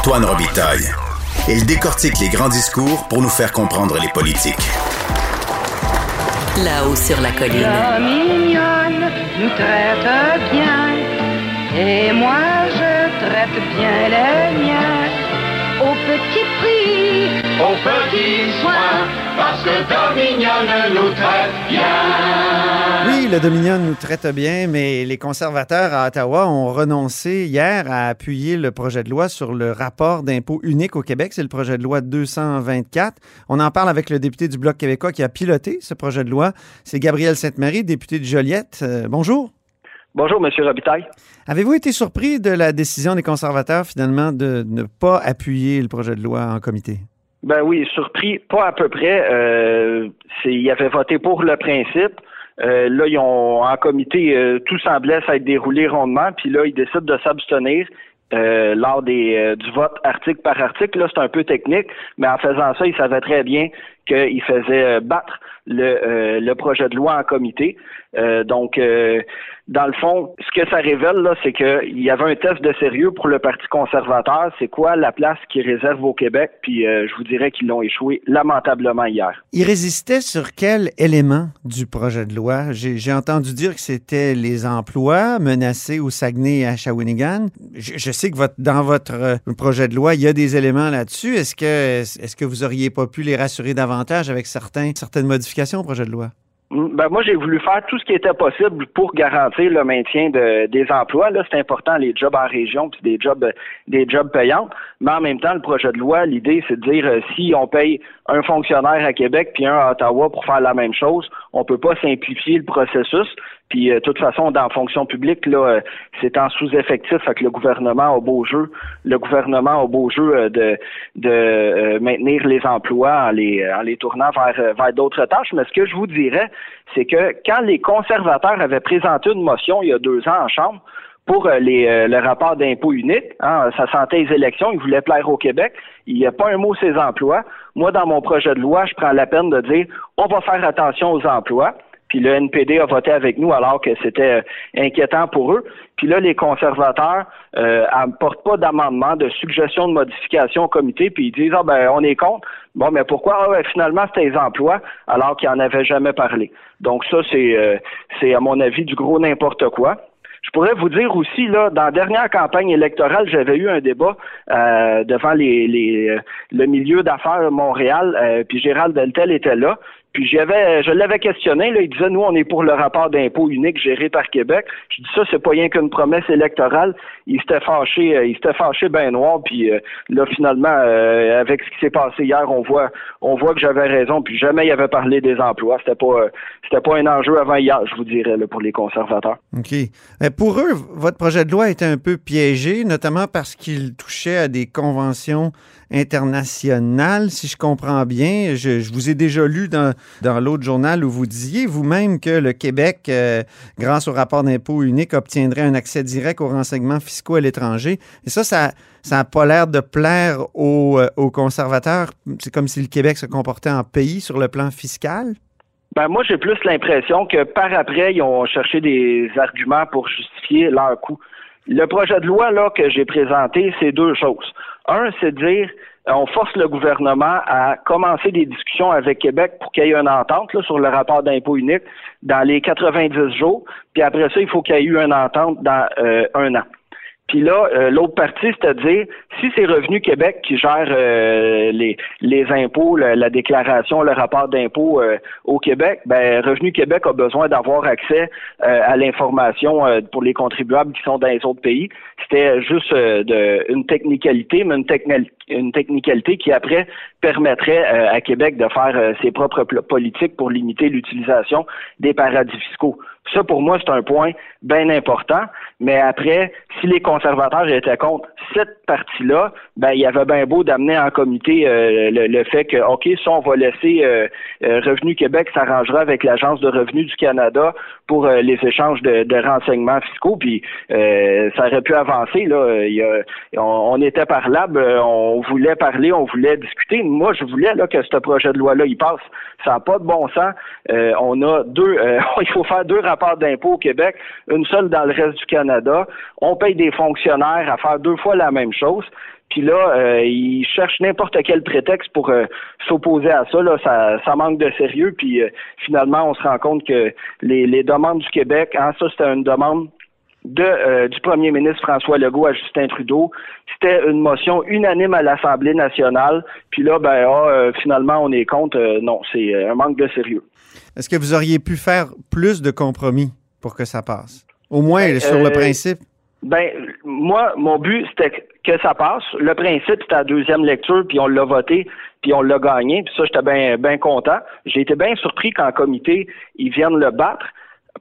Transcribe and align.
Antoine 0.00 0.24
Robitaille. 0.24 0.88
Il 1.46 1.66
décortique 1.66 2.18
les 2.20 2.30
grands 2.30 2.48
discours 2.48 3.06
pour 3.08 3.20
nous 3.20 3.28
faire 3.28 3.52
comprendre 3.52 3.98
les 4.00 4.08
politiques. 4.08 4.66
Là-haut 6.64 6.96
sur 6.96 7.20
la 7.20 7.30
colline. 7.32 7.60
La 7.60 7.98
mignonne 7.98 9.10
nous 9.38 9.50
traite 9.50 10.50
bien, 10.52 10.96
et 11.76 12.12
moi 12.12 12.64
je 12.78 13.26
traite 13.26 13.60
bien 13.76 14.08
les 14.08 14.64
miens. 14.64 15.04
Au 15.82 15.92
petit 16.08 16.46
prix, 16.60 17.28
au 17.60 17.74
petit 17.84 18.50
soin, 18.62 18.88
parce 19.36 19.62
que 19.64 19.74
Dominion 19.92 20.60
nous 20.94 21.10
traite 21.10 21.58
bien. 21.68 21.99
Le 23.30 23.38
Dominion 23.38 23.78
nous 23.78 23.94
traite 23.94 24.26
bien, 24.34 24.66
mais 24.66 25.04
les 25.04 25.16
conservateurs 25.16 25.94
à 25.94 26.08
Ottawa 26.08 26.48
ont 26.48 26.72
renoncé 26.72 27.46
hier 27.46 27.84
à 27.88 28.08
appuyer 28.08 28.56
le 28.56 28.72
projet 28.72 29.04
de 29.04 29.10
loi 29.10 29.28
sur 29.28 29.54
le 29.54 29.70
rapport 29.70 30.24
d'impôt 30.24 30.58
unique 30.64 30.96
au 30.96 31.02
Québec. 31.02 31.32
C'est 31.32 31.42
le 31.44 31.48
projet 31.48 31.78
de 31.78 31.84
loi 31.84 32.00
224. 32.00 33.18
On 33.48 33.60
en 33.60 33.70
parle 33.70 33.88
avec 33.88 34.10
le 34.10 34.18
député 34.18 34.48
du 34.48 34.58
Bloc 34.58 34.78
québécois 34.78 35.12
qui 35.12 35.22
a 35.22 35.28
piloté 35.28 35.78
ce 35.80 35.94
projet 35.94 36.24
de 36.24 36.30
loi. 36.30 36.50
C'est 36.82 36.98
Gabriel 36.98 37.36
Sainte-Marie, 37.36 37.84
député 37.84 38.18
de 38.18 38.24
Joliette. 38.24 38.80
Euh, 38.82 39.06
bonjour. 39.08 39.52
Bonjour, 40.16 40.44
M. 40.44 40.50
Robitaille. 40.66 41.06
Avez-vous 41.46 41.74
été 41.74 41.92
surpris 41.92 42.40
de 42.40 42.50
la 42.50 42.72
décision 42.72 43.14
des 43.14 43.22
conservateurs, 43.22 43.86
finalement, 43.86 44.32
de 44.32 44.64
ne 44.66 44.82
pas 44.82 45.18
appuyer 45.18 45.80
le 45.80 45.86
projet 45.86 46.16
de 46.16 46.22
loi 46.22 46.46
en 46.46 46.58
comité? 46.58 46.98
Ben 47.44 47.62
oui, 47.62 47.86
surpris, 47.94 48.40
pas 48.40 48.66
à 48.66 48.72
peu 48.72 48.88
près. 48.88 49.24
Euh, 49.30 50.08
ils 50.44 50.68
avaient 50.68 50.88
voté 50.88 51.20
pour 51.20 51.44
le 51.44 51.56
principe. 51.56 52.20
Euh, 52.62 52.88
là, 52.88 53.06
ils 53.06 53.18
ont 53.18 53.62
en 53.62 53.76
comité, 53.76 54.36
euh, 54.36 54.58
tout 54.66 54.78
semblait 54.80 55.20
s'être 55.26 55.44
déroulé 55.44 55.88
rondement, 55.88 56.30
puis 56.36 56.50
là, 56.50 56.66
ils 56.66 56.74
décident 56.74 57.00
de 57.00 57.18
s'abstenir. 57.22 57.86
Euh, 58.32 58.76
lors 58.76 59.02
des, 59.02 59.34
euh, 59.34 59.56
du 59.56 59.68
vote 59.72 59.96
article 60.04 60.40
par 60.42 60.62
article. 60.62 61.00
Là, 61.00 61.08
c'est 61.12 61.20
un 61.20 61.26
peu 61.26 61.42
technique, 61.42 61.88
mais 62.16 62.28
en 62.28 62.38
faisant 62.38 62.74
ça, 62.74 62.86
ils 62.86 62.94
savaient 62.94 63.20
très 63.20 63.42
bien 63.42 63.70
qu'ils 64.06 64.42
faisaient 64.42 65.00
battre 65.00 65.40
le, 65.66 66.40
le 66.40 66.54
projet 66.54 66.88
de 66.88 66.96
loi 66.96 67.18
en 67.18 67.22
comité. 67.22 67.76
donc, 68.44 68.78
dans 69.70 69.86
le 69.86 69.92
fond, 69.92 70.34
ce 70.40 70.60
que 70.60 70.68
ça 70.68 70.78
révèle, 70.78 71.18
là, 71.18 71.36
c'est 71.44 71.52
qu'il 71.52 72.02
y 72.02 72.10
avait 72.10 72.32
un 72.32 72.34
test 72.34 72.60
de 72.60 72.74
sérieux 72.80 73.12
pour 73.12 73.28
le 73.28 73.38
Parti 73.38 73.64
conservateur. 73.70 74.52
C'est 74.58 74.66
quoi 74.66 74.96
la 74.96 75.12
place 75.12 75.38
qu'ils 75.48 75.62
réservent 75.62 76.02
au 76.02 76.12
Québec? 76.12 76.50
Puis 76.60 76.84
euh, 76.84 77.06
je 77.08 77.14
vous 77.14 77.22
dirais 77.22 77.52
qu'ils 77.52 77.68
l'ont 77.68 77.80
échoué 77.80 78.20
lamentablement 78.26 79.04
hier. 79.04 79.44
Ils 79.52 79.62
résistaient 79.62 80.20
sur 80.20 80.54
quel 80.56 80.90
élément 80.98 81.50
du 81.64 81.86
projet 81.86 82.26
de 82.26 82.34
loi? 82.34 82.72
J'ai 82.72 83.12
entendu 83.12 83.54
dire 83.54 83.72
que 83.72 83.80
c'était 83.80 84.34
les 84.34 84.66
emplois 84.66 85.38
menacés 85.38 86.00
au 86.00 86.10
Saguenay 86.10 86.58
et 86.58 86.66
à 86.66 86.76
Shawinigan. 86.76 87.46
Je, 87.74 88.10
sais 88.10 88.32
que 88.32 88.36
votre, 88.36 88.54
dans 88.58 88.82
votre 88.82 89.14
euh, 89.14 89.36
projet 89.56 89.86
de 89.86 89.94
loi, 89.94 90.16
il 90.16 90.22
y 90.22 90.26
a 90.26 90.32
des 90.32 90.56
éléments 90.56 90.90
là-dessus. 90.90 91.36
Est-ce 91.36 91.54
que, 91.54 92.00
est-ce 92.00 92.34
que 92.34 92.44
vous 92.44 92.64
auriez 92.64 92.90
pas 92.90 93.06
pu 93.06 93.22
les 93.22 93.36
rassurer 93.36 93.72
davantage? 93.74 93.99
Avec 94.28 94.46
certaines 94.46 95.26
modifications 95.26 95.80
au 95.80 95.84
projet 95.84 96.04
de 96.04 96.10
loi? 96.10 96.30
Mm, 96.70 96.94
ben 96.94 97.08
moi, 97.08 97.22
j'ai 97.22 97.34
voulu 97.34 97.58
faire 97.60 97.82
tout 97.88 97.98
ce 97.98 98.04
qui 98.04 98.12
était 98.12 98.32
possible 98.32 98.86
pour 98.94 99.12
garantir 99.14 99.70
le 99.70 99.82
maintien 99.82 100.30
de, 100.30 100.66
des 100.66 100.86
emplois. 100.90 101.30
Là, 101.30 101.42
c'est 101.50 101.58
important 101.58 101.96
les 101.96 102.12
jobs 102.14 102.34
en 102.34 102.46
région 102.46 102.90
puis 102.90 103.00
des 103.02 103.18
jobs 103.20 103.44
des 103.88 104.06
jobs 104.08 104.30
payants. 104.30 104.68
Mais 105.00 105.10
en 105.10 105.20
même 105.20 105.40
temps, 105.40 105.54
le 105.54 105.60
projet 105.60 105.90
de 105.92 105.98
loi, 105.98 106.26
l'idée, 106.26 106.62
c'est 106.68 106.78
de 106.78 106.90
dire 106.90 107.06
euh, 107.06 107.20
si 107.34 107.52
on 107.56 107.66
paye 107.66 108.00
un 108.28 108.42
fonctionnaire 108.42 109.04
à 109.04 109.12
Québec 109.12 109.50
puis 109.54 109.66
un 109.66 109.76
à 109.76 109.92
Ottawa 109.92 110.30
pour 110.30 110.44
faire 110.44 110.60
la 110.60 110.74
même 110.74 110.94
chose, 110.94 111.28
on 111.52 111.64
peut 111.64 111.78
pas 111.78 111.96
simplifier 112.00 112.58
le 112.58 112.64
processus. 112.64 113.28
Puis, 113.70 113.90
euh, 113.90 113.94
de 113.94 114.00
toute 114.00 114.18
façon, 114.18 114.50
dans 114.50 114.64
la 114.64 114.68
fonction 114.68 115.06
publique, 115.06 115.46
là, 115.46 115.58
euh, 115.58 115.80
c'est 116.20 116.36
en 116.36 116.48
sous-effectif, 116.50 117.18
fait 117.18 117.34
que 117.34 117.44
le 117.44 117.50
gouvernement 117.50 118.16
a 118.16 118.20
beau 118.20 118.44
jeu, 118.44 118.70
le 119.04 119.18
gouvernement 119.18 119.84
a 119.84 119.86
beau 119.86 120.10
jeu 120.10 120.50
de, 120.50 120.76
de 121.14 121.98
maintenir 122.00 122.46
les 122.46 122.60
emplois 122.66 123.28
en 123.28 123.30
les, 123.30 123.64
en 123.72 123.82
les 123.82 123.96
tournant 123.96 124.30
vers, 124.30 124.74
vers 124.74 124.92
d'autres 124.92 125.24
tâches. 125.26 125.52
Mais 125.52 125.62
ce 125.64 125.72
que 125.72 125.86
je 125.86 125.94
vous 125.94 126.08
dirais, 126.08 126.50
c'est 126.94 127.04
que 127.04 127.32
quand 127.46 127.60
les 127.60 127.78
conservateurs 127.78 128.60
avaient 128.60 128.80
présenté 128.80 129.30
une 129.30 129.42
motion 129.42 129.82
il 129.82 129.90
y 129.90 129.92
a 129.92 129.98
deux 129.98 130.26
ans 130.28 130.44
en 130.44 130.48
Chambre 130.48 130.82
pour 131.26 131.48
les, 131.48 132.08
le 132.08 132.18
rapport 132.18 132.56
d'impôt 132.56 132.92
unique, 132.92 133.36
hein, 133.38 133.70
ça 133.76 133.86
sentait 133.92 134.24
les 134.24 134.34
élections, 134.34 134.72
ils 134.72 134.80
voulaient 134.80 135.00
plaire 135.00 135.28
au 135.28 135.36
Québec, 135.36 135.72
il 136.08 136.16
n'y 136.16 136.26
a 136.26 136.32
pas 136.32 136.50
un 136.50 136.56
mot 136.56 136.74
ces 136.74 136.96
emplois. 136.96 137.44
Moi, 137.76 137.92
dans 137.92 138.06
mon 138.06 138.20
projet 138.20 138.52
de 138.54 138.60
loi, 138.60 138.84
je 138.86 138.94
prends 138.94 139.12
la 139.12 139.26
peine 139.26 139.50
de 139.50 139.60
dire 139.60 139.86
on 140.16 140.26
va 140.26 140.40
faire 140.40 140.64
attention 140.64 141.12
aux 141.12 141.24
emplois. 141.24 141.76
Puis 142.10 142.18
le 142.18 142.34
NPD 142.34 142.78
a 142.80 142.86
voté 142.86 143.12
avec 143.12 143.38
nous 143.38 143.52
alors 143.52 143.80
que 143.80 143.90
c'était 144.02 144.42
inquiétant 144.76 145.28
pour 145.28 145.54
eux. 145.54 145.64
Puis 145.96 146.08
là, 146.08 146.18
les 146.18 146.34
conservateurs 146.34 147.24
euh, 147.56 147.86
n'apportent 147.96 148.42
pas 148.44 148.56
d'amendement, 148.56 149.16
de 149.16 149.28
suggestion 149.30 149.88
de 149.88 149.94
modification 149.94 150.64
au 150.64 150.68
comité, 150.68 151.08
puis 151.08 151.28
ils 151.28 151.32
disent 151.32 151.52
Ah 151.56 151.62
ben 151.62 151.88
on 151.92 152.02
est 152.02 152.16
contre. 152.16 152.46
Bon, 152.74 152.90
mais 152.90 153.04
pourquoi? 153.04 153.48
Ah, 153.48 153.62
finalement, 153.72 154.02
c'était 154.08 154.28
les 154.28 154.36
emplois, 154.36 154.80
alors 155.06 155.36
qu'ils 155.36 155.48
n'en 155.48 155.60
avaient 155.60 155.84
jamais 155.84 156.12
parlé. 156.12 156.50
Donc 156.80 157.04
ça, 157.04 157.18
c'est 157.30 157.56
euh, 157.56 157.76
c'est 158.18 158.34
à 158.34 158.40
mon 158.40 158.58
avis 158.60 158.84
du 158.84 158.94
gros 158.96 159.18
n'importe 159.20 159.68
quoi. 159.70 159.96
Je 160.42 160.50
pourrais 160.52 160.74
vous 160.74 160.88
dire 160.88 161.14
aussi, 161.14 161.46
là, 161.48 161.70
dans 161.70 161.84
la 161.84 161.90
dernière 161.90 162.30
campagne 162.30 162.70
électorale, 162.70 163.28
j'avais 163.28 163.56
eu 163.56 163.68
un 163.68 163.80
débat 163.80 164.16
euh, 164.50 165.04
devant 165.04 165.32
les, 165.32 165.66
les, 165.66 166.08
euh, 166.08 166.18
le 166.50 166.66
milieu 166.66 167.02
d'affaires 167.02 167.50
Montréal, 167.50 168.16
euh, 168.20 168.42
puis 168.48 168.58
Gérald 168.58 168.94
Deltel 168.94 169.32
était 169.32 169.56
là. 169.56 169.78
Puis 170.12 170.26
j'avais, 170.26 170.82
je 170.82 170.90
l'avais 170.90 171.20
questionné, 171.20 171.70
là, 171.70 171.82
il 171.82 171.88
disait, 171.88 172.10
nous, 172.10 172.20
on 172.20 172.34
est 172.34 172.44
pour 172.44 172.64
le 172.64 172.72
rapport 172.72 173.10
d'impôt 173.10 173.48
unique 173.48 173.80
géré 173.80 174.08
par 174.08 174.28
Québec. 174.30 174.66
Je 174.88 175.02
dis 175.02 175.08
ça, 175.14 175.22
c'est 175.30 175.38
pas 175.38 175.50
rien 175.50 175.68
qu'une 175.68 175.88
promesse 175.88 176.28
électorale. 176.28 176.96
Il 177.28 177.40
s'était 177.40 177.60
fâché, 177.60 178.16
euh, 178.16 178.26
il 178.26 178.34
s'était 178.34 178.54
fâché 178.54 178.88
ben 178.88 179.12
noir, 179.12 179.40
puis 179.44 179.70
euh, 179.70 179.78
là, 180.08 180.26
finalement, 180.26 180.68
euh, 180.68 181.40
avec 181.40 181.62
ce 181.62 181.70
qui 181.70 181.76
s'est 181.80 181.90
passé 181.90 182.24
hier, 182.24 182.44
on 182.50 182.62
voit, 182.62 182.90
on 183.20 183.36
voit 183.36 183.54
que 183.54 183.60
j'avais 183.60 183.86
raison, 183.86 184.20
puis 184.20 184.36
jamais 184.36 184.66
il 184.66 184.72
avait 184.72 184.88
parlé 184.88 185.20
des 185.20 185.36
emplois. 185.36 185.78
C'était 185.78 185.94
pas, 185.94 186.26
c'était 186.64 186.82
pas 186.82 186.96
un 186.96 187.06
enjeu 187.06 187.38
avant 187.38 187.56
hier, 187.56 187.80
je 187.86 187.94
vous 187.94 188.04
dirais, 188.04 188.36
là, 188.36 188.48
pour 188.48 188.60
les 188.60 188.72
conservateurs. 188.72 189.36
OK. 189.56 189.74
pour 190.36 190.58
eux, 190.58 190.72
votre 190.92 191.18
projet 191.18 191.44
de 191.44 191.52
loi 191.52 191.70
était 191.70 191.84
un 191.84 191.98
peu 191.98 192.16
piégé, 192.16 192.84
notamment 192.84 193.26
parce 193.32 193.54
qu'il 193.54 193.94
touchait 193.94 194.38
à 194.38 194.48
des 194.48 194.66
conventions 194.66 195.52
internationales, 195.90 197.30
si 197.30 197.46
je 197.46 197.56
comprends 197.56 198.04
bien. 198.06 198.54
Je, 198.54 198.80
je 198.80 198.92
vous 198.92 199.10
ai 199.10 199.14
déjà 199.14 199.46
lu 199.46 199.68
dans 199.68 199.94
dans 200.22 200.40
l'autre 200.40 200.62
journal 200.62 201.04
où 201.04 201.10
vous 201.10 201.26
disiez 201.26 201.66
vous-même 201.66 202.20
que 202.20 202.30
le 202.30 202.52
Québec, 202.52 203.00
euh, 203.08 203.42
grâce 203.78 204.08
au 204.08 204.12
rapport 204.12 204.42
d'impôt 204.42 204.82
unique, 204.82 205.14
obtiendrait 205.14 205.62
un 205.62 205.74
accès 205.74 206.02
direct 206.02 206.40
aux 206.40 206.48
renseignements 206.48 207.00
fiscaux 207.00 207.36
à 207.36 207.40
l'étranger. 207.40 207.98
Et 208.26 208.30
ça, 208.30 208.44
ça 208.44 208.72
n'a 209.10 209.24
pas 209.24 209.46
l'air 209.46 209.66
de 209.66 209.80
plaire 209.80 210.38
aux, 210.54 210.98
euh, 210.98 211.08
aux 211.16 211.30
conservateurs. 211.30 212.10
C'est 212.38 212.52
comme 212.52 212.68
si 212.68 212.80
le 212.80 212.88
Québec 212.88 213.16
se 213.16 213.26
comportait 213.26 213.70
en 213.70 213.84
pays 213.84 214.20
sur 214.20 214.38
le 214.38 214.48
plan 214.48 214.70
fiscal. 214.70 215.34
Ben 215.96 216.06
moi, 216.06 216.22
j'ai 216.22 216.38
plus 216.38 216.56
l'impression 216.64 217.26
que 217.26 217.42
par 217.42 217.72
après, 217.72 218.14
ils 218.14 218.22
ont 218.22 218.46
cherché 218.46 218.80
des 218.80 219.28
arguments 219.36 219.86
pour 219.90 220.06
justifier 220.08 220.70
leur 220.70 221.00
coût. 221.00 221.18
Le 221.66 221.84
projet 221.86 222.20
de 222.20 222.26
loi 222.26 222.52
là 222.52 222.70
que 222.70 222.88
j'ai 222.88 223.04
présenté, 223.04 223.74
c'est 223.80 223.92
deux 223.92 224.14
choses. 224.14 224.52
Un, 224.90 225.10
c'est 225.20 225.34
dire 225.34 225.70
euh, 226.08 226.12
on 226.12 226.26
force 226.26 226.54
le 226.56 226.66
gouvernement 226.66 227.40
à 227.46 227.76
commencer 227.86 228.32
des 228.32 228.44
discussions 228.44 228.90
avec 228.90 229.20
Québec 229.20 229.52
pour 229.60 229.70
qu'il 229.70 229.84
y 229.84 229.92
ait 229.92 229.94
une 229.94 230.08
entente 230.08 230.50
sur 230.62 230.78
le 230.78 230.88
rapport 230.88 231.22
d'impôt 231.22 231.56
unique 231.56 231.82
dans 232.22 232.46
les 232.46 232.60
90 232.60 233.36
jours. 233.38 233.64
Puis 233.92 234.02
après 234.02 234.28
ça, 234.30 234.40
il 234.40 234.48
faut 234.48 234.62
qu'il 234.62 234.74
y 234.74 234.78
ait 234.78 234.82
eu 234.82 234.98
une 234.98 235.14
entente 235.14 235.62
dans 235.62 235.86
euh, 235.98 236.26
un 236.34 236.54
an. 236.56 236.64
Puis 237.30 237.42
là, 237.42 237.68
euh, 237.72 237.90
l'autre 237.90 238.14
partie, 238.16 238.48
c'est-à-dire, 238.60 239.06
si 239.38 239.52
c'est 239.54 239.64
Revenu 239.64 240.00
Québec 240.00 240.40
qui 240.42 240.58
gère 240.58 240.86
les, 241.72 241.96
les 242.20 242.44
impôts, 242.50 242.96
la, 242.96 243.30
déclaration, 243.30 244.02
le 244.02 244.10
rapport 244.10 244.48
d'impôt 244.48 245.00
au 245.44 245.58
Québec, 245.60 246.00
ben 246.06 246.44
Revenu 246.44 246.72
Québec 246.72 247.02
a 247.06 247.12
besoin 247.12 247.48
d'avoir 247.48 247.84
accès 247.84 248.28
à 248.58 248.96
l'information 248.96 249.84
pour 250.10 250.22
les 250.22 250.34
contribuables 250.34 250.92
qui 250.92 251.02
sont 251.02 251.18
dans 251.18 251.28
les 251.28 251.44
autres 251.44 251.60
pays. 251.60 251.88
C'était 252.22 252.60
juste 252.62 252.92
de, 252.92 253.64
une 253.72 253.86
technicalité, 253.86 254.64
mais 254.64 254.74
une 254.74 254.84
technicalité 254.84 255.30
une 255.50 255.72
technicalité 255.72 256.36
qui 256.36 256.52
après 256.52 256.86
permettrait 257.20 257.84
euh, 257.92 258.10
à 258.10 258.20
Québec 258.20 258.56
de 258.56 258.68
faire 258.68 258.92
euh, 258.94 259.12
ses 259.22 259.30
propres 259.30 259.64
politiques 259.64 260.36
pour 260.36 260.50
limiter 260.50 260.88
l'utilisation 260.88 261.66
des 261.98 262.14
paradis 262.14 262.58
fiscaux. 262.68 262.98
Ça, 263.34 263.44
pour 263.44 263.60
moi, 263.60 263.78
c'est 263.78 263.92
un 263.92 264.02
point 264.02 264.32
bien 264.62 264.88
important. 264.88 265.42
Mais 265.78 266.00
après, 266.00 266.52
si 266.80 266.86
les 266.86 267.00
conservateurs 267.00 267.68
étaient 267.68 267.96
contre 267.96 268.28
cette 268.54 268.84
partie-là, 268.86 269.52
ben 269.76 269.92
il 269.92 270.00
y 270.00 270.06
avait 270.06 270.24
bien 270.24 270.46
beau 270.46 270.64
d'amener 270.64 270.98
en 270.98 271.10
comité 271.10 271.68
euh, 271.68 272.10
le, 272.10 272.44
fait 272.44 272.64
que, 272.64 272.78
OK, 272.78 273.08
ça, 273.22 273.30
on 273.30 273.40
va 273.40 273.56
laisser 273.56 274.28
Revenu 274.62 275.14
Québec 275.14 275.48
s'arrangera 275.54 276.00
avec 276.00 276.24
l'Agence 276.24 276.60
de 276.60 276.68
revenus 276.68 277.06
du 277.06 277.16
Canada 277.16 277.74
pour 278.08 278.26
les 278.26 278.58
échanges 278.62 279.00
de, 279.02 279.46
renseignements 279.46 280.00
fiscaux, 280.00 280.36
puis 280.36 280.62
ça 280.88 281.66
aurait 281.66 281.82
pu 281.82 281.94
avancer. 281.94 282.46
Là. 282.46 282.82
on, 283.56 283.92
on, 283.92 284.02
était 284.02 284.26
parlable, 284.26 284.78
on 285.40 285.52
voulait 285.52 285.76
parler, 285.76 286.12
on 286.12 286.24
voulait 286.24 286.56
discuter. 286.56 287.02
Moi, 287.02 287.32
je 287.32 287.44
voulais 287.44 287.74
là, 287.74 287.86
que 287.86 288.02
ce 288.02 288.16
projet 288.18 288.52
de 288.52 288.58
loi-là, 288.58 288.84
il 288.84 288.96
passe. 288.96 289.20
Ça 289.64 289.72
n'a 289.72 289.80
pas 289.80 289.98
de 289.98 290.04
bon 290.04 290.28
sens. 290.28 290.54
Euh, 290.90 291.12
on 291.20 291.40
a 291.42 291.64
deux, 291.64 291.96
euh, 291.98 292.20
il 292.40 292.48
faut 292.48 292.64
faire 292.64 292.84
deux 292.84 293.00
rapports 293.00 293.36
d'impôts 293.36 293.74
au 293.74 293.78
Québec, 293.78 294.16
une 294.50 294.64
seule 294.66 294.88
dans 294.88 295.04
le 295.04 295.12
reste 295.12 295.38
du 295.38 295.46
Canada. 295.46 296.06
On 296.40 296.56
paye 296.56 296.74
des 296.74 296.90
fonctionnaires 296.92 297.70
à 297.70 297.76
faire 297.78 297.98
deux 297.98 298.16
fois 298.16 298.36
la 298.36 298.50
même 298.50 298.72
chose. 298.72 299.04
Puis 299.50 299.62
là, 299.62 299.94
euh, 299.96 300.24
ils 300.24 300.64
cherchent 300.64 301.00
n'importe 301.00 301.36
quel 301.42 301.62
prétexte 301.62 302.12
pour 302.12 302.30
euh, 302.30 302.44
s'opposer 302.86 303.30
à 303.30 303.44
ça. 303.50 303.62
Là, 303.62 303.78
ça, 303.82 304.18
ça 304.24 304.36
manque 304.36 304.58
de 304.58 304.70
sérieux. 304.78 305.14
Puis 305.16 305.42
finalement, 305.78 306.30
on 306.30 306.34
se 306.34 306.42
rend 306.42 306.58
compte 306.58 306.86
que 306.86 307.12
les, 307.42 307.66
les 307.66 307.82
demandes 307.82 308.20
du 308.20 308.28
Québec, 308.28 308.76
hein, 308.78 308.92
ça 308.98 309.06
c'était 309.10 309.32
une 309.32 309.42
demande 309.42 309.88
de, 310.44 310.62
euh, 310.62 311.08
du 311.08 311.20
premier 311.20 311.50
ministre 311.50 311.82
François 311.82 312.18
Legault 312.18 312.46
à 312.46 312.52
Justin 312.52 312.88
Trudeau. 312.88 313.30
C'était 313.72 314.00
une 314.08 314.20
motion 314.20 314.62
unanime 314.64 315.14
à 315.14 315.22
l'Assemblée 315.22 315.74
nationale. 315.74 316.44
Puis 316.70 316.82
là, 316.82 316.98
ben 316.98 317.26
ah, 317.28 317.70
finalement, 317.82 318.22
on 318.22 318.32
est 318.32 318.46
contre. 318.46 318.78
non, 319.02 319.20
c'est 319.32 319.54
un 319.54 319.74
manque 319.74 319.98
de 319.98 320.08
sérieux. 320.08 320.42
Est-ce 320.96 321.08
que 321.08 321.16
vous 321.16 321.34
auriez 321.34 321.58
pu 321.58 321.76
faire 321.76 322.06
plus 322.30 322.62
de 322.62 322.70
compromis 322.70 323.30
pour 323.60 323.74
que 323.74 323.84
ça 323.84 324.02
passe? 324.02 324.46
Au 324.70 324.82
moins 324.82 325.06
ben, 325.06 325.20
sur 325.20 325.42
le 325.42 325.50
principe? 325.50 325.98
Ben, 326.42 326.70
moi, 327.04 327.52
mon 327.56 327.78
but, 327.78 328.06
c'était 328.08 328.46
que 328.64 328.78
ça 328.80 328.94
passe. 328.94 329.24
Le 329.38 329.54
principe, 329.54 330.00
c'était 330.00 330.14
la 330.14 330.24
deuxième 330.24 330.64
lecture, 330.64 331.04
puis 331.06 331.18
on 331.20 331.26
l'a 331.26 331.44
voté, 331.44 331.86
puis 332.22 332.32
on 332.32 332.42
l'a 332.42 332.58
gagné. 332.58 333.02
Puis 333.02 333.12
ça, 333.16 333.24
j'étais 333.24 333.42
bien 333.42 333.76
ben 333.78 333.98
content. 333.98 334.38
J'ai 334.66 334.80
été 334.80 334.94
bien 334.94 335.14
surpris 335.16 335.50
qu'en 335.50 335.72
comité, 335.72 336.26
ils 336.56 336.70
viennent 336.70 336.98
le 336.98 337.10
battre 337.10 337.46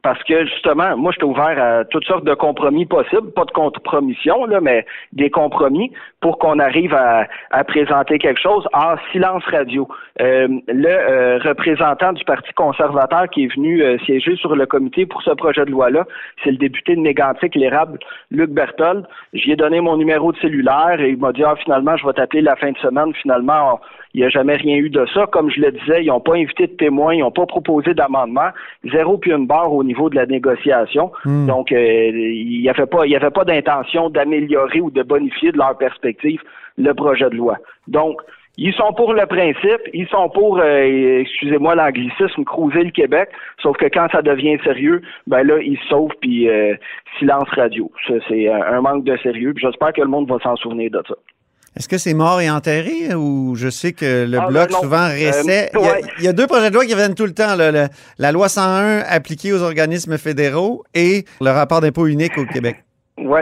parce 0.02 0.24
que 0.24 0.46
justement, 0.46 0.96
moi, 0.98 1.12
j'étais 1.12 1.26
ouvert 1.26 1.62
à 1.62 1.86
toutes 1.86 2.06
sortes 2.06 2.24
de 2.24 2.34
compromis 2.34 2.86
possibles, 2.86 3.32
pas 3.32 3.46
de 3.46 3.52
compromission, 3.52 4.46
là, 4.46 4.62
mais 4.62 4.86
des 5.14 5.30
compromis 5.30 5.92
pour 6.22 6.38
qu'on 6.38 6.60
arrive 6.60 6.94
à, 6.94 7.28
présenter 7.66 8.18
quelque 8.18 8.40
chose 8.40 8.68
en 8.74 8.96
silence 9.12 9.44
radio. 9.46 9.88
Euh, 10.22 10.48
le 10.68 10.88
euh, 10.88 11.40
représentant 11.40 12.14
du 12.14 12.24
Parti 12.24 12.52
conservateur 12.54 13.30
qui 13.30 13.46
est 13.46 13.56
venu 13.56 13.82
euh, 13.82 13.98
siéger 14.00 14.36
sur 14.38 14.56
le 14.56 14.66
comité 14.66 15.06
pour 15.06 15.22
ce 15.22 15.32
projet 15.32 15.66
de 15.66 15.72
loi-là, 15.72 16.06
c'est 16.44 16.52
le 16.52 16.58
député 16.58 16.96
de 16.96 17.02
Mégantic, 17.02 17.56
l'érable 17.56 18.00
Luc 18.32 18.50
Berthold. 18.52 19.06
J'y 19.34 19.52
ai 19.52 19.56
donné 19.56 19.82
mon 19.82 19.98
numéro 19.98 20.32
de 20.32 20.38
cellulaire 20.40 21.00
et 21.00 21.10
il 21.10 21.18
m'a 21.18 21.32
dit, 21.32 21.44
ah, 21.44 21.56
finalement, 21.64 21.96
je 21.98 22.06
vais 22.06 22.14
t'appeler 22.14 22.42
la 22.42 22.56
fin 22.56 22.72
de 22.72 22.78
semaine. 22.78 23.14
Finalement, 23.14 23.80
il 24.14 24.22
n'y 24.22 24.26
a 24.26 24.30
jamais 24.30 24.56
rien 24.56 24.76
eu 24.78 24.90
de 24.90 25.06
ça. 25.14 25.28
Comme 25.28 25.52
je 25.52 25.62
le 25.62 25.72
disais, 25.72 26.04
ils 26.04 26.08
n'ont 26.08 26.20
pas 26.20 26.36
invité 26.36 26.68
de 26.68 26.74
témoins, 26.74 27.14
ils 27.14 27.20
n'ont 27.20 27.32
pas 27.32 27.46
proposé 27.46 27.94
d'amendement. 27.94 28.50
Zéro 28.92 29.18
puis 29.18 29.32
une 29.32 29.46
barre 29.46 29.72
au 29.72 29.84
niveau 29.84 30.10
de 30.10 30.16
la 30.16 30.26
négociation. 30.26 31.12
Hmm. 31.26 31.46
Donc, 31.46 31.72
euh, 31.72 32.10
il 32.14 32.62
n'y 32.62 32.70
avait 32.70 32.88
pas, 32.88 33.06
il 33.06 33.12
y 33.12 33.16
avait 33.16 33.30
pas 33.30 33.46
d'intention 33.46 34.10
d'améliorer 34.10 34.82
ou 34.82 34.90
de 34.90 35.04
bonifier 35.04 35.52
de 35.52 35.58
leur 35.58 35.78
perspective 35.78 36.42
le 36.78 36.94
projet 36.94 37.30
de 37.30 37.36
loi. 37.36 37.58
Donc, 37.88 38.20
ils 38.58 38.74
sont 38.74 38.92
pour 38.94 39.14
le 39.14 39.26
principe, 39.26 39.82
ils 39.94 40.08
sont 40.08 40.30
pour, 40.30 40.60
euh, 40.60 41.20
excusez-moi 41.22 41.76
l'anglicisme, 41.76 42.44
cruiser 42.44 42.84
le 42.84 42.92
Québec, 42.92 43.30
sauf 43.62 43.78
que 43.78 43.86
quand 43.86 44.08
ça 44.12 44.22
devient 44.22 44.58
sérieux, 44.66 45.02
ben 45.28 45.44
là, 45.44 45.60
ils 45.62 45.78
se 45.78 45.88
sauvent, 45.88 46.12
puis 46.20 46.50
euh, 46.50 46.76
silence 47.20 47.48
radio. 47.52 47.90
c'est 48.28 48.50
un 48.50 48.82
manque 48.82 49.06
de 49.06 49.16
sérieux, 49.18 49.54
j'espère 49.56 49.94
que 49.94 50.02
le 50.02 50.08
monde 50.08 50.28
va 50.28 50.40
s'en 50.40 50.58
souvenir 50.58 50.92
de 50.92 51.02
ça. 51.08 51.16
Est-ce 51.78 51.88
que 51.88 51.98
c'est 51.98 52.14
mort 52.14 52.42
et 52.42 52.50
enterré 52.50 53.14
ou 53.16 53.56
je 53.56 53.70
sais 53.70 53.94
que 53.94 54.26
le 54.30 54.40
ah, 54.40 54.48
bloc 54.48 54.72
souvent 54.72 55.08
euh, 55.08 55.14
restait. 55.14 55.70
il, 56.18 56.26
y 56.26 56.28
a, 56.28 56.34
deux 56.34 56.48
projets 56.48 56.70
de 56.70 56.76
loi 56.76 56.86
qui 56.86 56.96
viennent 56.96 57.16
tout 57.16 57.26
le 57.26 57.34
temps 57.34 57.56
la 57.56 58.32
loi 58.32 58.50
101 58.50 59.00
appliquée 59.08 59.54
aux 59.54 59.62
organismes 59.62 60.18
fédéraux 60.18 60.84
et 60.96 61.26
le 61.42 61.52
rapport 61.52 61.82
d'impôt 61.82 62.08
unique 62.08 62.38
au 62.38 62.46
Québec. 62.46 62.78
Oui. 63.18 63.42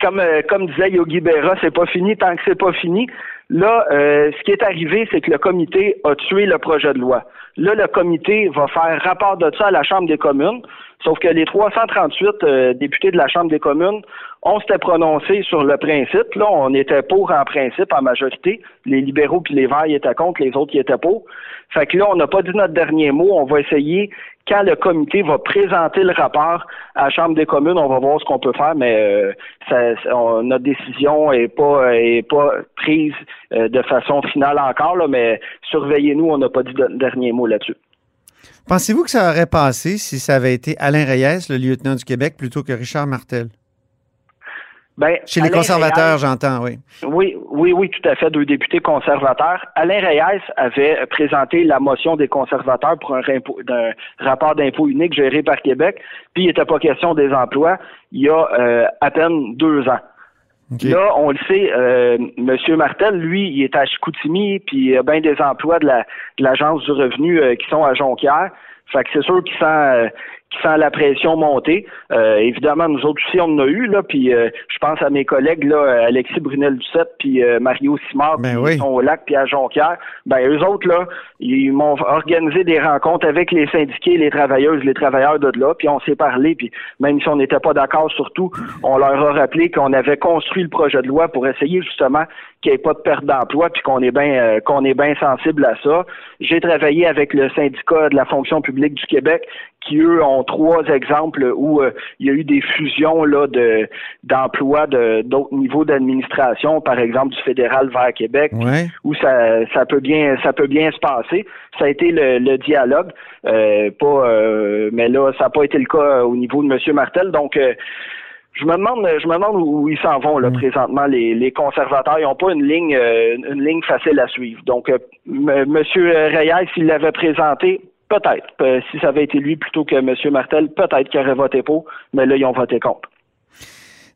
Comme, 0.00 0.20
euh, 0.20 0.42
comme 0.48 0.66
disait 0.66 0.90
Yogi 0.90 1.20
Berra, 1.20 1.56
c'est 1.60 1.74
pas 1.74 1.86
fini 1.86 2.16
tant 2.16 2.36
que 2.36 2.42
c'est 2.46 2.58
pas 2.58 2.72
fini. 2.72 3.06
Là, 3.48 3.86
euh, 3.90 4.30
ce 4.38 4.42
qui 4.44 4.50
est 4.52 4.62
arrivé, 4.62 5.08
c'est 5.10 5.20
que 5.20 5.30
le 5.30 5.38
comité 5.38 5.96
a 6.04 6.14
tué 6.14 6.46
le 6.46 6.58
projet 6.58 6.92
de 6.92 6.98
loi. 6.98 7.24
Là, 7.56 7.74
le 7.74 7.86
comité 7.86 8.50
va 8.54 8.66
faire 8.68 9.00
rapport 9.02 9.38
de 9.38 9.50
ça 9.56 9.68
à 9.68 9.70
la 9.70 9.82
Chambre 9.82 10.08
des 10.08 10.18
communes. 10.18 10.60
Sauf 11.02 11.18
que 11.18 11.28
les 11.28 11.46
338 11.46 12.76
députés 12.78 13.10
de 13.10 13.16
la 13.16 13.28
Chambre 13.28 13.50
des 13.50 13.58
communes 13.58 14.02
on 14.48 14.60
s'était 14.60 14.78
prononcé 14.78 15.42
sur 15.42 15.64
le 15.64 15.76
principe. 15.76 16.34
Là, 16.36 16.46
on 16.48 16.72
était 16.72 17.02
pour 17.02 17.32
en 17.32 17.44
principe 17.44 17.92
en 17.92 18.00
majorité. 18.00 18.62
Les 18.84 19.00
libéraux 19.00 19.40
puis 19.40 19.54
les 19.54 19.66
verts 19.66 19.86
étaient 19.86 20.14
contre, 20.14 20.40
les 20.40 20.54
autres 20.56 20.72
y 20.72 20.78
étaient 20.78 20.96
pour. 20.96 21.24
Fait 21.74 21.84
que 21.86 21.98
là, 21.98 22.06
on 22.08 22.14
n'a 22.14 22.28
pas 22.28 22.42
dit 22.42 22.52
notre 22.54 22.72
dernier 22.72 23.10
mot. 23.10 23.28
On 23.32 23.44
va 23.44 23.60
essayer 23.60 24.08
quand 24.46 24.62
le 24.62 24.76
comité 24.76 25.22
va 25.22 25.38
présenter 25.38 26.04
le 26.04 26.12
rapport 26.12 26.64
à 26.94 27.04
la 27.06 27.10
Chambre 27.10 27.34
des 27.34 27.46
communes, 27.46 27.76
on 27.76 27.88
va 27.88 27.98
voir 27.98 28.20
ce 28.20 28.24
qu'on 28.24 28.38
peut 28.38 28.52
faire, 28.56 28.76
mais 28.76 29.34
euh, 29.72 30.42
notre 30.42 30.62
décision 30.62 31.32
est 31.32 31.48
pas 31.48 32.52
prise 32.76 33.12
euh, 33.52 33.68
de 33.68 33.82
façon 33.82 34.22
finale 34.32 34.60
encore, 34.60 35.08
mais 35.08 35.40
surveillez-nous, 35.68 36.26
on 36.26 36.38
n'a 36.38 36.48
pas 36.48 36.62
dit 36.62 36.72
de 36.72 36.86
dernier 36.96 37.32
mot 37.32 37.48
là-dessus. 37.48 37.74
Pensez-vous 38.68 39.02
que 39.02 39.10
ça 39.10 39.28
aurait 39.30 39.46
passé 39.46 39.98
si 39.98 40.20
ça 40.20 40.36
avait 40.36 40.54
été 40.54 40.76
Alain 40.78 41.04
Reyes, 41.04 41.46
le 41.50 41.56
lieutenant 41.56 41.96
du 41.96 42.04
Québec, 42.04 42.36
plutôt 42.38 42.62
que 42.62 42.72
Richard 42.72 43.08
Martel? 43.08 43.48
Ben, 44.98 45.18
Chez 45.26 45.42
les 45.42 45.50
conservateurs, 45.50 46.16
j'entends, 46.16 46.62
oui. 46.62 46.78
Oui, 47.06 47.36
oui, 47.50 47.72
oui, 47.72 47.90
tout 47.90 48.08
à 48.08 48.14
fait, 48.14 48.30
deux 48.30 48.46
députés 48.46 48.80
conservateurs. 48.80 49.64
Alain 49.74 50.00
Reyes 50.00 50.40
avait 50.56 51.04
présenté 51.10 51.64
la 51.64 51.78
motion 51.80 52.16
des 52.16 52.28
conservateurs 52.28 52.98
pour 52.98 53.14
un, 53.14 53.22
rapport 54.20 54.54
d'impôt 54.54 54.88
unique 54.88 55.12
géré 55.12 55.42
par 55.42 55.60
Québec, 55.60 56.00
puis 56.32 56.44
il 56.44 56.46
n'était 56.46 56.64
pas 56.64 56.78
question 56.78 57.14
des 57.14 57.30
emplois 57.32 57.78
il 58.12 58.22
y 58.22 58.28
a 58.30 58.48
euh, 58.58 58.86
à 59.02 59.10
peine 59.10 59.54
deux 59.56 59.86
ans. 59.86 60.00
Là, 60.82 61.12
on 61.16 61.30
le 61.30 61.38
sait, 61.46 61.70
euh, 61.72 62.18
M. 62.38 62.56
Martel, 62.76 63.16
lui, 63.18 63.50
il 63.50 63.62
est 63.62 63.76
à 63.76 63.86
Chicoutimi, 63.86 64.58
puis 64.60 64.76
il 64.76 64.90
y 64.90 64.96
a 64.96 65.02
bien 65.02 65.20
des 65.20 65.40
emplois 65.40 65.78
de 65.78 65.88
l'Agence 66.38 66.82
du 66.84 66.90
revenu 66.90 67.40
euh, 67.40 67.54
qui 67.54 67.68
sont 67.68 67.84
à 67.84 67.94
Jonquière. 67.94 68.50
Fait 68.92 69.02
que 69.04 69.10
c'est 69.12 69.22
sûr 69.22 69.42
qu'il 69.42 69.56
sent, 69.58 69.64
euh, 69.64 70.08
sent 70.62 70.78
la 70.78 70.90
pression 70.90 71.36
monter. 71.36 71.86
Euh, 72.12 72.36
évidemment, 72.36 72.88
nous 72.88 73.04
autres 73.04 73.20
aussi, 73.26 73.40
on 73.40 73.54
en 73.54 73.58
a 73.58 73.66
eu, 73.66 73.86
là, 73.86 74.02
puis 74.02 74.32
euh, 74.32 74.48
je 74.68 74.78
pense 74.78 75.02
à 75.02 75.10
mes 75.10 75.24
collègues, 75.24 75.64
là, 75.64 76.04
Alexis 76.06 76.38
Brunel-Ducette, 76.38 77.10
puis 77.18 77.42
Mario 77.60 77.98
Simard, 78.10 78.38
ben 78.38 78.62
qui 78.64 78.78
sont 78.78 78.86
au 78.86 79.00
lac, 79.00 79.22
puis 79.26 79.34
à 79.34 79.44
Jonquière. 79.44 79.96
Ben, 80.24 80.38
eux 80.48 80.64
autres, 80.64 80.86
là, 80.86 81.06
ils 81.40 81.72
m'ont 81.72 81.96
organisé 82.00 82.62
des 82.62 82.78
rencontres 82.78 83.26
avec 83.26 83.50
les 83.50 83.66
syndiqués, 83.68 84.16
les 84.16 84.30
travailleuses, 84.30 84.84
les 84.84 84.94
travailleurs 84.94 85.40
de 85.40 85.50
là, 85.58 85.74
puis 85.74 85.88
on 85.88 85.98
s'est 86.00 86.16
parlé, 86.16 86.54
puis 86.54 86.70
même 87.00 87.20
si 87.20 87.28
on 87.28 87.36
n'était 87.36 87.60
pas 87.60 87.74
d'accord 87.74 88.10
sur 88.12 88.30
tout, 88.32 88.50
on 88.84 88.98
leur 88.98 89.20
a 89.20 89.32
rappelé 89.32 89.70
qu'on 89.70 89.92
avait 89.92 90.16
construit 90.16 90.62
le 90.62 90.68
projet 90.68 91.02
de 91.02 91.08
loi 91.08 91.28
pour 91.28 91.46
essayer 91.46 91.82
justement 91.82 92.24
qu'il 92.62 92.72
n'y 92.72 92.76
ait 92.76 92.82
pas 92.82 92.94
de 92.94 92.98
perte 92.98 93.24
d'emploi, 93.24 93.70
puis 93.70 93.82
qu'on 93.82 94.02
est 94.02 94.10
bien 94.10 94.60
qu'on 94.60 94.84
est 94.84 94.94
bien 94.94 95.14
sensible 95.16 95.64
à 95.64 95.74
ça. 95.82 96.06
J'ai 96.40 96.60
travaillé 96.60 97.06
avec 97.06 97.34
le 97.34 97.48
syndicat 97.50 98.08
de 98.08 98.16
la 98.16 98.24
fonction 98.24 98.60
publique 98.60 98.94
du 98.94 99.06
Québec, 99.06 99.46
qui 99.86 99.98
eux 99.98 100.22
ont 100.22 100.42
trois 100.44 100.84
exemples 100.86 101.52
où 101.56 101.80
euh, 101.80 101.92
il 102.18 102.26
y 102.26 102.30
a 102.30 102.32
eu 102.32 102.44
des 102.44 102.60
fusions 102.60 103.24
là 103.24 103.46
de 103.46 103.88
d'emplois 104.24 104.86
de 104.86 105.22
d'autres 105.22 105.54
niveaux 105.54 105.84
d'administration, 105.84 106.80
par 106.80 106.98
exemple 106.98 107.34
du 107.34 107.42
fédéral 107.42 107.88
vers 107.90 108.12
Québec, 108.14 108.52
où 109.04 109.14
ça 109.14 109.66
ça 109.72 109.86
peut 109.86 110.00
bien 110.00 110.36
ça 110.42 110.52
peut 110.52 110.66
bien 110.66 110.90
se 110.90 110.98
passer. 110.98 111.46
Ça 111.78 111.84
a 111.84 111.88
été 111.88 112.10
le, 112.10 112.56
dialogue, 112.56 113.10
euh, 113.46 113.90
pas 113.98 114.28
euh, 114.28 114.90
mais 114.92 115.08
là 115.08 115.32
ça 115.38 115.44
n'a 115.44 115.50
pas 115.50 115.64
été 115.64 115.78
le 115.78 115.86
cas 115.86 116.24
au 116.24 116.36
niveau 116.36 116.62
de 116.62 116.72
M. 116.72 116.94
Martel, 116.94 117.30
donc 117.30 117.58
je 118.58 118.64
me 118.64 118.72
demande, 118.72 119.06
je 119.22 119.26
me 119.26 119.34
demande 119.34 119.56
où 119.56 119.88
ils 119.88 119.98
s'en 119.98 120.18
vont 120.18 120.38
là 120.38 120.50
mm. 120.50 120.54
présentement. 120.54 121.06
Les, 121.06 121.34
les 121.34 121.52
conservateurs, 121.52 122.18
ils 122.18 122.24
n'ont 122.24 122.34
pas 122.34 122.52
une 122.52 122.64
ligne, 122.64 122.92
une 122.94 123.62
ligne 123.62 123.82
facile 123.82 124.18
à 124.18 124.28
suivre. 124.28 124.60
Donc, 124.64 124.88
euh, 124.88 124.98
Monsieur 125.26 126.10
Reyes, 126.10 126.68
s'il 126.74 126.86
l'avait 126.86 127.12
présenté, 127.12 127.80
Peut-être. 128.08 128.46
Euh, 128.60 128.80
si 128.90 129.00
ça 129.00 129.08
avait 129.08 129.24
été 129.24 129.38
lui 129.38 129.56
plutôt 129.56 129.84
que 129.84 129.96
M. 129.96 130.14
Martel, 130.30 130.68
peut-être 130.68 131.08
qu'il 131.10 131.20
aurait 131.20 131.34
voté 131.34 131.62
pour, 131.62 131.86
mais 132.12 132.24
là, 132.24 132.36
ils 132.36 132.44
ont 132.44 132.52
voté 132.52 132.78
contre. 132.78 133.08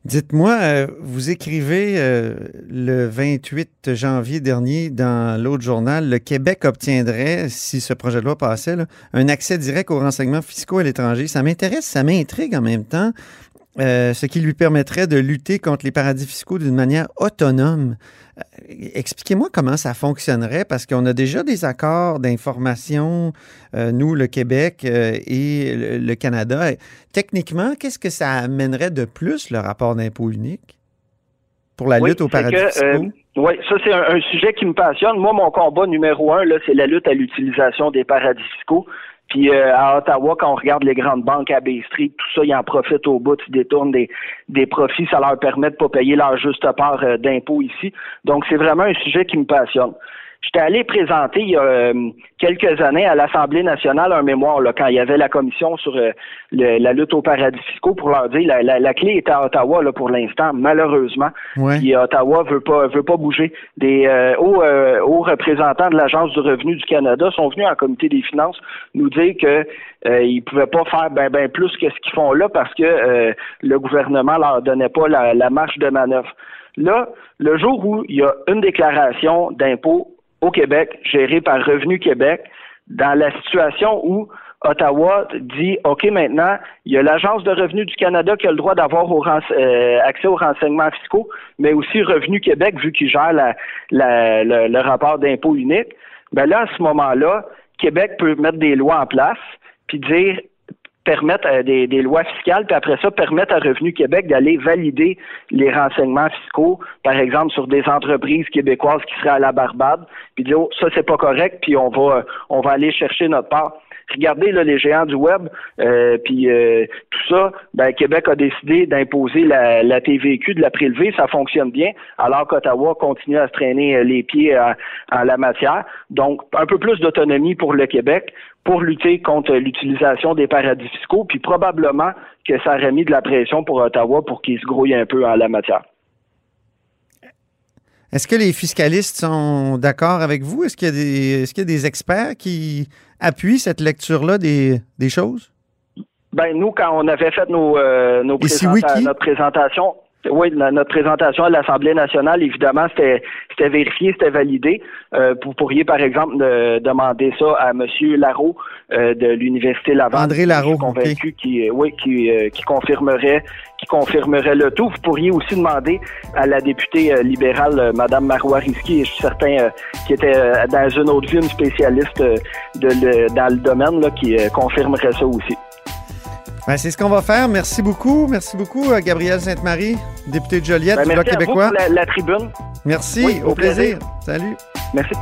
Dites-moi, 0.05 0.57
euh, 0.61 0.87
vous 0.99 1.29
écrivez 1.29 1.95
euh, 1.97 2.33
le 2.69 3.05
28 3.05 3.93
janvier 3.93 4.39
dernier 4.39 4.89
dans 4.89 5.39
l'autre 5.39 5.61
journal, 5.61 6.09
le 6.09 6.17
Québec 6.17 6.65
obtiendrait, 6.65 7.49
si 7.49 7.81
ce 7.81 7.93
projet 7.93 8.19
de 8.19 8.25
loi 8.25 8.35
passait, 8.35 8.75
un 9.13 9.27
accès 9.27 9.59
direct 9.59 9.91
aux 9.91 9.99
renseignements 9.99 10.41
fiscaux 10.41 10.79
à 10.79 10.83
l'étranger. 10.83 11.27
Ça 11.27 11.43
m'intéresse, 11.43 11.85
ça 11.85 12.03
m'intrigue 12.03 12.55
en 12.55 12.61
même 12.61 12.85
temps, 12.85 13.11
ce 13.77 14.25
qui 14.25 14.39
lui 14.41 14.53
permettrait 14.53 15.07
de 15.07 15.17
lutter 15.17 15.59
contre 15.59 15.85
les 15.85 15.91
paradis 15.91 16.25
fiscaux 16.25 16.59
d'une 16.59 16.75
manière 16.75 17.07
autonome. 17.17 17.95
Expliquez-moi 18.67 19.49
comment 19.51 19.77
ça 19.77 19.93
fonctionnerait, 19.93 20.65
parce 20.65 20.85
qu'on 20.85 21.05
a 21.05 21.13
déjà 21.13 21.43
des 21.43 21.65
accords 21.65 22.19
d'information, 22.19 23.33
euh, 23.75 23.91
nous, 23.91 24.15
le 24.15 24.27
Québec 24.27 24.83
euh, 24.85 25.17
et 25.25 25.75
le, 25.75 26.15
Canada. 26.15 26.71
Techniquement, 27.11 27.75
qu'est-ce 27.75 27.99
que 27.99 28.09
ça 28.09 28.31
amènerait 28.31 28.91
de 28.91 29.05
plus, 29.05 29.49
le 29.49 29.59
rapport 29.59 29.95
d'impôt 29.95 30.31
unique, 30.31 30.79
pour 31.81 31.89
la 31.89 31.99
lutte 31.99 32.21
aux 32.21 32.27
paradis 32.27 32.55
fiscaux? 32.55 32.85
Euh, 32.85 33.09
oui, 33.37 33.53
ça 33.67 33.75
c'est 33.83 33.91
un, 33.91 34.21
sujet 34.29 34.53
qui 34.53 34.65
me 34.65 34.73
passionne. 34.73 35.17
Moi, 35.17 35.33
mon 35.33 35.49
combat 35.49 35.87
numéro 35.87 36.31
un, 36.31 36.43
c'est 36.65 36.75
la 36.75 36.85
lutte 36.85 37.07
à 37.07 37.13
l'utilisation 37.13 37.89
des 37.89 38.03
paradis 38.03 38.43
fiscaux. 38.55 38.85
Puis 39.29 39.49
euh, 39.49 39.75
à 39.75 39.97
Ottawa, 39.97 40.35
quand 40.37 40.51
on 40.51 40.55
regarde 40.55 40.83
les 40.83 40.93
grandes 40.93 41.23
banques 41.23 41.49
à 41.49 41.59
Bay 41.59 41.81
Street, 41.87 42.11
tout 42.15 42.27
ça, 42.35 42.41
ils 42.43 42.53
en 42.53 42.63
profitent 42.63 43.07
au 43.07 43.17
bout, 43.17 43.39
ils 43.47 43.53
détournent 43.53 43.91
des, 43.91 44.09
des 44.49 44.67
profits, 44.67 45.07
ça 45.09 45.19
leur 45.19 45.39
permet 45.39 45.71
de 45.71 45.75
pas 45.75 45.89
payer 45.89 46.15
leur 46.15 46.37
juste 46.37 46.69
part 46.73 47.01
euh, 47.03 47.17
d'impôts 47.17 47.61
ici. 47.61 47.93
Donc 48.25 48.43
c'est 48.49 48.57
vraiment 48.57 48.83
un 48.83 48.93
sujet 48.93 49.25
qui 49.25 49.37
me 49.37 49.45
passionne. 49.45 49.93
J'étais 50.43 50.59
allé 50.59 50.83
présenter 50.83 51.41
il 51.41 51.49
y 51.51 51.55
a 51.55 51.61
euh, 51.61 51.93
quelques 52.39 52.81
années 52.81 53.05
à 53.05 53.13
l'Assemblée 53.13 53.61
nationale 53.61 54.11
un 54.11 54.23
mémoire 54.23 54.59
là, 54.59 54.73
quand 54.75 54.87
il 54.87 54.95
y 54.95 54.99
avait 54.99 55.17
la 55.17 55.29
commission 55.29 55.77
sur 55.77 55.95
euh, 55.95 56.11
la 56.51 56.93
lutte 56.93 57.13
aux 57.13 57.21
paradis 57.21 57.59
fiscaux 57.71 57.93
pour 57.93 58.09
leur 58.09 58.27
dire 58.29 58.47
la, 58.47 58.79
la, 58.79 58.93
clé 58.95 59.17
est 59.17 59.29
à 59.29 59.45
Ottawa 59.45 59.83
là, 59.83 59.91
pour 59.91 60.09
l'instant, 60.09 60.51
malheureusement. 60.51 61.29
Ouais. 61.57 61.77
Puis 61.77 61.95
Ottawa 61.95 62.41
veut 62.49 62.59
pas 62.59 62.87
veut 62.87 63.03
pas 63.03 63.17
bouger. 63.17 63.53
Des 63.77 64.07
euh, 64.07 64.35
hauts, 64.37 64.63
hauts, 65.05 65.21
représentants 65.21 65.91
de 65.91 65.95
l'Agence 65.95 66.31
du 66.31 66.39
revenu 66.39 66.75
du 66.75 66.85
Canada 66.85 67.29
sont 67.35 67.49
venus 67.49 67.67
en 67.67 67.75
comité 67.75 68.09
des 68.09 68.23
finances 68.23 68.59
nous 68.95 69.11
dire 69.11 69.35
que 69.39 69.63
ils 70.23 70.41
pouvaient 70.41 70.65
pas 70.65 70.83
faire 70.85 71.11
ben 71.11 71.29
ben 71.29 71.49
plus 71.49 71.71
que 71.77 71.87
ce 71.87 71.99
qu'ils 72.01 72.13
font 72.13 72.33
là 72.33 72.49
parce 72.49 72.73
que 72.73 73.35
le 73.61 73.79
gouvernement 73.79 74.39
leur 74.39 74.63
donnait 74.63 74.89
pas 74.89 75.07
la, 75.07 75.35
la 75.35 75.51
marge 75.51 75.77
de 75.77 75.89
manœuvre. 75.89 76.33
Là, 76.77 77.09
le 77.37 77.57
jour 77.57 77.85
où 77.85 78.03
il 78.07 78.15
y 78.15 78.23
a 78.23 78.33
une 78.47 78.61
déclaration 78.61 79.51
d'impôt 79.51 80.10
au 80.41 80.51
Québec, 80.51 80.99
gérée 81.03 81.41
par 81.41 81.63
Revenu 81.63 81.99
Québec, 81.99 82.41
dans 82.87 83.17
la 83.17 83.31
situation 83.41 84.01
où 84.03 84.27
Ottawa 84.63 85.27
dit 85.33 85.77
OK, 85.83 86.03
maintenant, 86.05 86.57
il 86.85 86.93
y 86.93 86.97
a 86.97 87.01
l'Agence 87.01 87.43
de 87.43 87.51
revenus 87.51 87.87
du 87.87 87.95
Canada 87.95 88.35
qui 88.37 88.47
a 88.47 88.51
le 88.51 88.57
droit 88.57 88.75
d'avoir 88.75 89.07
euh, 89.09 89.99
accès 90.03 90.27
aux 90.27 90.35
renseignements 90.35 90.91
fiscaux, 90.91 91.27
mais 91.57 91.73
aussi 91.73 92.03
Revenu 92.03 92.39
Québec, 92.39 92.79
vu 92.79 92.91
qu'il 92.91 93.09
gère 93.09 93.33
le, 93.91 94.81
rapport 94.81 95.17
d'impôt 95.17 95.55
unique. 95.55 95.95
Ben 96.31 96.45
là, 96.45 96.61
à 96.61 96.77
ce 96.77 96.81
moment-là, 96.83 97.45
Québec 97.79 98.17
peut 98.19 98.35
mettre 98.35 98.57
des 98.57 98.75
lois 98.75 99.01
en 99.01 99.07
place, 99.07 99.39
puis 99.87 99.99
dire 99.99 100.39
permettre 101.03 101.47
euh, 101.47 101.63
des, 101.63 102.01
lois 102.01 102.23
fiscales, 102.23 102.65
puis 102.65 102.75
après 102.75 102.97
ça, 103.01 103.11
permettre 103.11 103.53
à 103.53 103.59
Revenu 103.59 103.93
Québec 103.93 104.27
d'aller 104.27 104.57
valider 104.57 105.17
les 105.49 105.71
renseignements 105.71 106.29
fiscaux, 106.29 106.79
par 107.03 107.17
exemple, 107.17 107.51
sur 107.51 107.67
des 107.67 107.83
entreprises 107.87 108.47
québécoises 108.49 109.01
qui 109.07 109.19
seraient 109.19 109.35
à 109.35 109.39
la 109.39 109.51
Barbade, 109.51 110.05
puis 110.35 110.43
dire, 110.43 110.59
oh, 110.59 110.69
ça, 110.79 110.87
c'est 110.93 111.05
pas 111.05 111.17
correct, 111.17 111.59
puis 111.61 111.75
on 111.75 111.89
va, 111.89 112.23
on 112.49 112.61
va 112.61 112.71
aller 112.71 112.91
chercher 112.91 113.27
notre 113.27 113.49
part. 113.49 113.73
Regardez 114.13 114.51
là, 114.51 114.65
les 114.65 114.77
géants 114.77 115.05
du 115.05 115.15
web, 115.15 115.47
euh, 115.79 116.17
puis 116.25 116.49
euh, 116.49 116.85
tout 117.11 117.33
ça, 117.33 117.51
ben, 117.73 117.93
Québec 117.93 118.27
a 118.27 118.35
décidé 118.35 118.85
d'imposer 118.85 119.45
la, 119.45 119.83
la, 119.83 120.01
TVQ, 120.01 120.55
de 120.55 120.61
la 120.61 120.69
prélever, 120.69 121.13
ça 121.15 121.27
fonctionne 121.27 121.71
bien, 121.71 121.91
alors 122.17 122.45
qu'Ottawa 122.47 122.93
continue 122.95 123.37
à 123.37 123.47
se 123.47 123.53
traîner 123.53 124.03
les 124.03 124.23
pieds 124.23 124.57
en 124.59 125.23
la 125.23 125.37
matière. 125.37 125.85
Donc, 126.09 126.41
un 126.53 126.65
peu 126.65 126.77
plus 126.77 126.99
d'autonomie 126.99 127.55
pour 127.55 127.73
le 127.73 127.85
Québec 127.85 128.33
pour 128.63 128.81
lutter 128.81 129.19
contre 129.19 129.53
l'utilisation 129.53 130.35
des 130.35 130.47
paradis 130.47 130.90
fiscaux, 130.91 131.25
puis 131.25 131.39
probablement 131.39 132.11
que 132.47 132.59
ça 132.63 132.75
aurait 132.75 132.91
mis 132.91 133.05
de 133.05 133.11
la 133.11 133.21
pression 133.21 133.63
pour 133.63 133.77
Ottawa 133.77 134.23
pour 134.25 134.41
qu'il 134.41 134.59
se 134.59 134.65
grouille 134.65 134.93
un 134.93 135.05
peu 135.05 135.25
en 135.25 135.35
la 135.35 135.47
matière. 135.47 135.83
Est-ce 138.11 138.27
que 138.27 138.35
les 138.35 138.51
fiscalistes 138.51 139.21
sont 139.21 139.77
d'accord 139.77 140.21
avec 140.21 140.43
vous? 140.43 140.63
Est-ce 140.65 140.75
qu'il 140.75 140.87
y, 140.87 140.91
a 140.91 140.93
des, 140.93 141.43
est-ce 141.43 141.53
qu'il 141.53 141.61
y 141.61 141.67
a 141.67 141.73
des 141.73 141.85
experts 141.85 142.35
qui 142.37 142.89
appuient 143.21 143.59
cette 143.59 143.79
lecture-là 143.79 144.37
des, 144.37 144.81
des 144.99 145.09
choses? 145.09 145.51
Ben 146.33 146.57
nous, 146.57 146.71
quand 146.71 146.89
on 146.93 147.07
avait 147.07 147.31
fait 147.31 147.49
nos, 147.49 147.77
euh, 147.77 148.23
nos 148.23 148.37
notre 148.37 149.19
présentation, 149.19 149.95
oui, 150.29 150.51
notre 150.51 150.89
présentation 150.89 151.45
à 151.45 151.49
l'Assemblée 151.49 151.93
nationale, 151.93 152.43
évidemment, 152.43 152.87
c'était 152.89 153.23
c'était 153.49 153.69
vérifié, 153.69 154.11
c'était 154.13 154.29
validé. 154.29 154.81
Euh, 155.13 155.33
vous 155.43 155.53
pourriez, 155.53 155.83
par 155.83 155.99
exemple, 155.99 156.37
demander 156.37 157.33
ça 157.39 157.53
à 157.59 157.71
M. 157.71 157.85
Larreau 158.17 158.55
euh, 158.91 159.15
de 159.15 159.27
l'Université 159.27 159.93
Laval. 159.93 160.25
André 160.25 160.45
Larreau, 160.45 160.77
convaincu 160.77 161.33
qui, 161.33 161.67
euh, 161.67 161.71
oui, 161.73 161.93
qui, 162.01 162.29
qui 162.53 162.61
confirmerait 162.63 163.43
qui 163.79 163.87
confirmerait 163.87 164.53
le 164.53 164.69
tout. 164.69 164.89
Vous 164.89 165.01
pourriez 165.01 165.31
aussi 165.31 165.55
demander 165.55 165.99
à 166.35 166.45
la 166.45 166.61
députée 166.61 167.11
libérale, 167.23 167.91
Mme 167.95 168.25
Marois 168.25 168.59
Risky, 168.59 169.03
je 169.03 169.09
suis 169.09 169.21
certain, 169.23 169.69
qui 170.05 170.13
était 170.13 170.67
dans 170.69 170.87
une 170.87 171.09
autre 171.09 171.27
ville, 171.27 171.41
une 171.41 171.49
spécialiste 171.49 172.21
de, 172.21 173.33
dans 173.33 173.51
le 173.51 173.57
domaine, 173.57 173.99
là, 173.99 174.11
qui 174.11 174.37
confirmerait 174.53 175.11
ça 175.13 175.25
aussi. 175.25 175.57
Ben, 176.67 176.77
c'est 176.77 176.91
ce 176.91 176.97
qu'on 176.97 177.09
va 177.09 177.21
faire. 177.21 177.47
Merci 177.47 177.81
beaucoup. 177.81 178.27
Merci 178.27 178.55
beaucoup, 178.55 178.91
à 178.91 179.01
Gabriel 179.01 179.41
Sainte-Marie, 179.41 179.97
député 180.27 180.61
de 180.61 180.65
Joliette 180.65 180.97
ben, 180.97 181.07
du 181.07 181.13
Bloc 181.13 181.25
québécois. 181.25 181.71
Pour 181.75 181.93
la, 181.93 182.05
tribune. 182.05 182.51
Merci. 182.85 183.41
au, 183.45 183.53
plaisir. 183.53 183.99
Salut. 184.25 184.55
Merci. 184.93 185.13